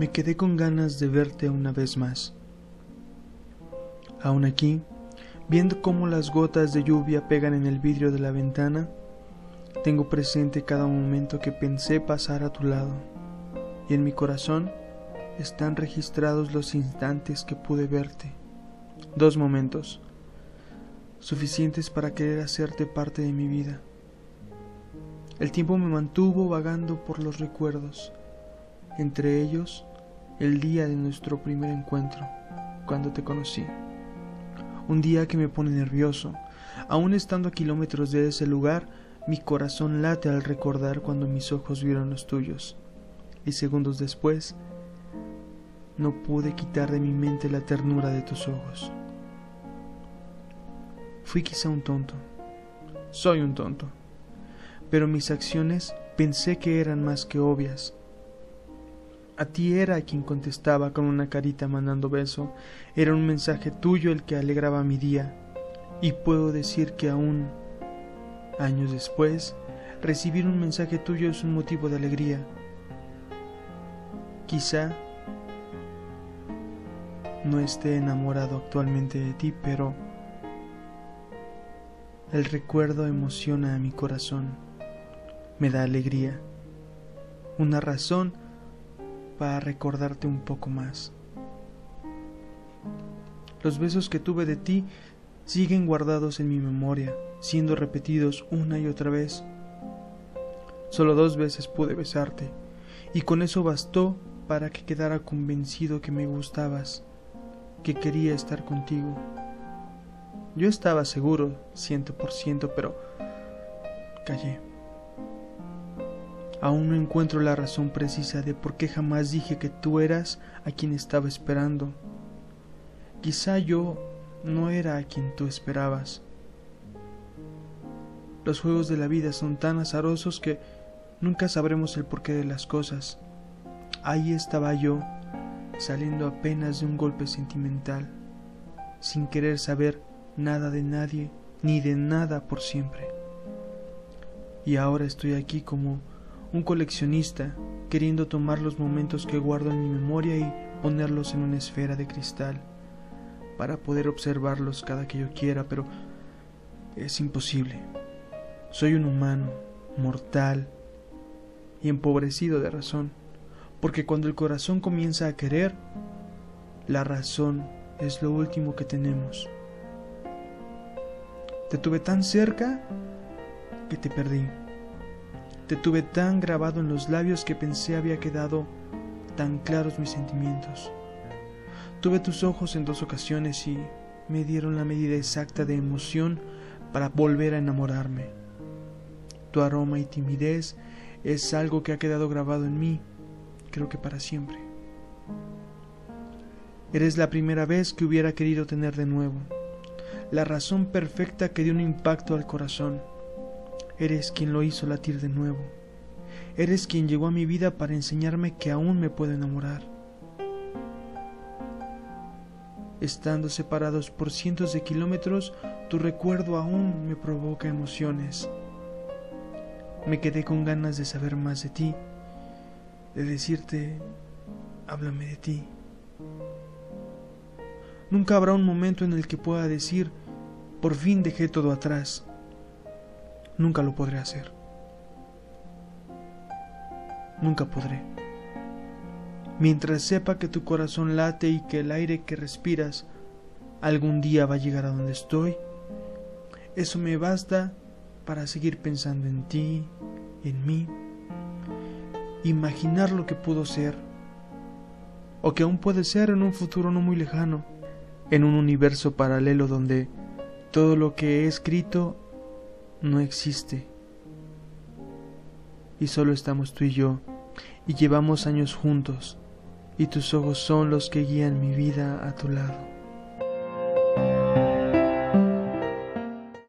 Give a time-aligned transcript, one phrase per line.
[0.00, 2.32] me quedé con ganas de verte una vez más.
[4.22, 4.80] Aún aquí,
[5.46, 8.88] viendo cómo las gotas de lluvia pegan en el vidrio de la ventana,
[9.84, 12.94] tengo presente cada momento que pensé pasar a tu lado,
[13.90, 14.72] y en mi corazón
[15.38, 18.32] están registrados los instantes que pude verte.
[19.16, 20.00] Dos momentos,
[21.18, 23.82] suficientes para querer hacerte parte de mi vida.
[25.40, 28.14] El tiempo me mantuvo vagando por los recuerdos,
[28.96, 29.84] entre ellos
[30.40, 32.26] el día de nuestro primer encuentro,
[32.86, 33.66] cuando te conocí.
[34.88, 36.32] Un día que me pone nervioso,
[36.88, 38.88] aún estando a kilómetros de ese lugar,
[39.28, 42.78] mi corazón late al recordar cuando mis ojos vieron los tuyos,
[43.44, 44.56] y segundos después
[45.98, 48.90] no pude quitar de mi mente la ternura de tus ojos.
[51.22, 52.14] Fui quizá un tonto,
[53.10, 53.88] soy un tonto,
[54.88, 57.92] pero mis acciones pensé que eran más que obvias.
[59.40, 62.52] A ti era quien contestaba con una carita mandando beso,
[62.94, 65.34] era un mensaje tuyo el que alegraba mi día,
[66.02, 67.48] y puedo decir que aún
[68.58, 69.56] años después,
[70.02, 72.46] recibir un mensaje tuyo es un motivo de alegría.
[74.46, 74.94] Quizá
[77.42, 79.94] no esté enamorado actualmente de ti, pero
[82.30, 84.50] el recuerdo emociona a mi corazón,
[85.58, 86.38] me da alegría,
[87.56, 88.34] una razón
[89.40, 91.12] para recordarte un poco más.
[93.62, 94.84] Los besos que tuve de ti
[95.46, 99.42] siguen guardados en mi memoria, siendo repetidos una y otra vez.
[100.90, 102.50] Solo dos veces pude besarte,
[103.14, 104.14] y con eso bastó
[104.46, 107.02] para que quedara convencido que me gustabas
[107.82, 109.16] que quería estar contigo.
[110.54, 112.94] Yo estaba seguro, ciento por ciento, pero
[114.26, 114.69] callé.
[116.62, 120.70] Aún no encuentro la razón precisa de por qué jamás dije que tú eras a
[120.70, 121.94] quien estaba esperando.
[123.22, 123.98] Quizá yo
[124.44, 126.22] no era a quien tú esperabas.
[128.44, 130.58] Los juegos de la vida son tan azarosos que
[131.20, 133.18] nunca sabremos el porqué de las cosas.
[134.02, 135.00] Ahí estaba yo,
[135.78, 138.10] saliendo apenas de un golpe sentimental,
[139.00, 140.02] sin querer saber
[140.36, 141.30] nada de nadie
[141.62, 143.08] ni de nada por siempre.
[144.64, 146.00] Y ahora estoy aquí como
[146.52, 147.54] un coleccionista,
[147.88, 152.06] queriendo tomar los momentos que guardo en mi memoria y ponerlos en una esfera de
[152.06, 152.60] cristal,
[153.56, 155.84] para poder observarlos cada que yo quiera, pero
[156.96, 157.78] es imposible.
[158.70, 159.50] Soy un humano,
[159.96, 160.68] mortal
[161.82, 163.12] y empobrecido de razón
[163.80, 165.74] porque cuando el corazón comienza a querer,
[166.86, 167.66] la razón
[167.98, 169.48] es lo último que tenemos.
[171.70, 172.82] Te tuve tan cerca
[173.88, 174.46] que te perdí.
[175.70, 178.66] Te tuve tan grabado en los labios que pensé había quedado
[179.36, 180.90] tan claros mis sentimientos.
[182.00, 183.78] Tuve tus ojos en dos ocasiones y
[184.28, 186.40] me dieron la medida exacta de emoción
[186.92, 188.30] para volver a enamorarme.
[189.52, 190.74] Tu aroma y timidez
[191.22, 193.00] es algo que ha quedado grabado en mí
[193.70, 194.58] creo que para siempre.
[196.92, 199.38] Eres la primera vez que hubiera querido tener de nuevo,
[200.32, 203.00] la razón perfecta que dio un impacto al corazón.
[204.00, 205.60] Eres quien lo hizo latir de nuevo.
[206.56, 209.82] Eres quien llegó a mi vida para enseñarme que aún me puedo enamorar.
[213.00, 215.54] Estando separados por cientos de kilómetros,
[215.88, 218.50] tu recuerdo aún me provoca emociones.
[220.04, 221.94] Me quedé con ganas de saber más de ti
[223.14, 223.98] de decirte,
[224.86, 225.64] háblame de ti.
[228.10, 230.10] Nunca habrá un momento en el que pueda decir,
[230.80, 232.24] por fin dejé todo atrás.
[233.60, 234.50] Nunca lo podré hacer.
[237.42, 238.00] Nunca podré.
[239.58, 243.04] Mientras sepa que tu corazón late y que el aire que respiras
[243.82, 245.56] algún día va a llegar a donde estoy,
[246.74, 247.74] eso me basta
[248.24, 249.84] para seguir pensando en ti,
[250.42, 250.88] en mí
[252.42, 253.94] imaginar lo que pudo ser,
[255.42, 257.66] o que aún puede ser en un futuro no muy lejano,
[258.30, 260.08] en un universo paralelo donde
[260.70, 262.29] todo lo que he escrito
[263.02, 263.88] no existe.
[265.98, 267.20] Y solo estamos tú y yo,
[267.86, 269.38] y llevamos años juntos,
[269.98, 272.90] y tus ojos son los que guían mi vida a tu lado.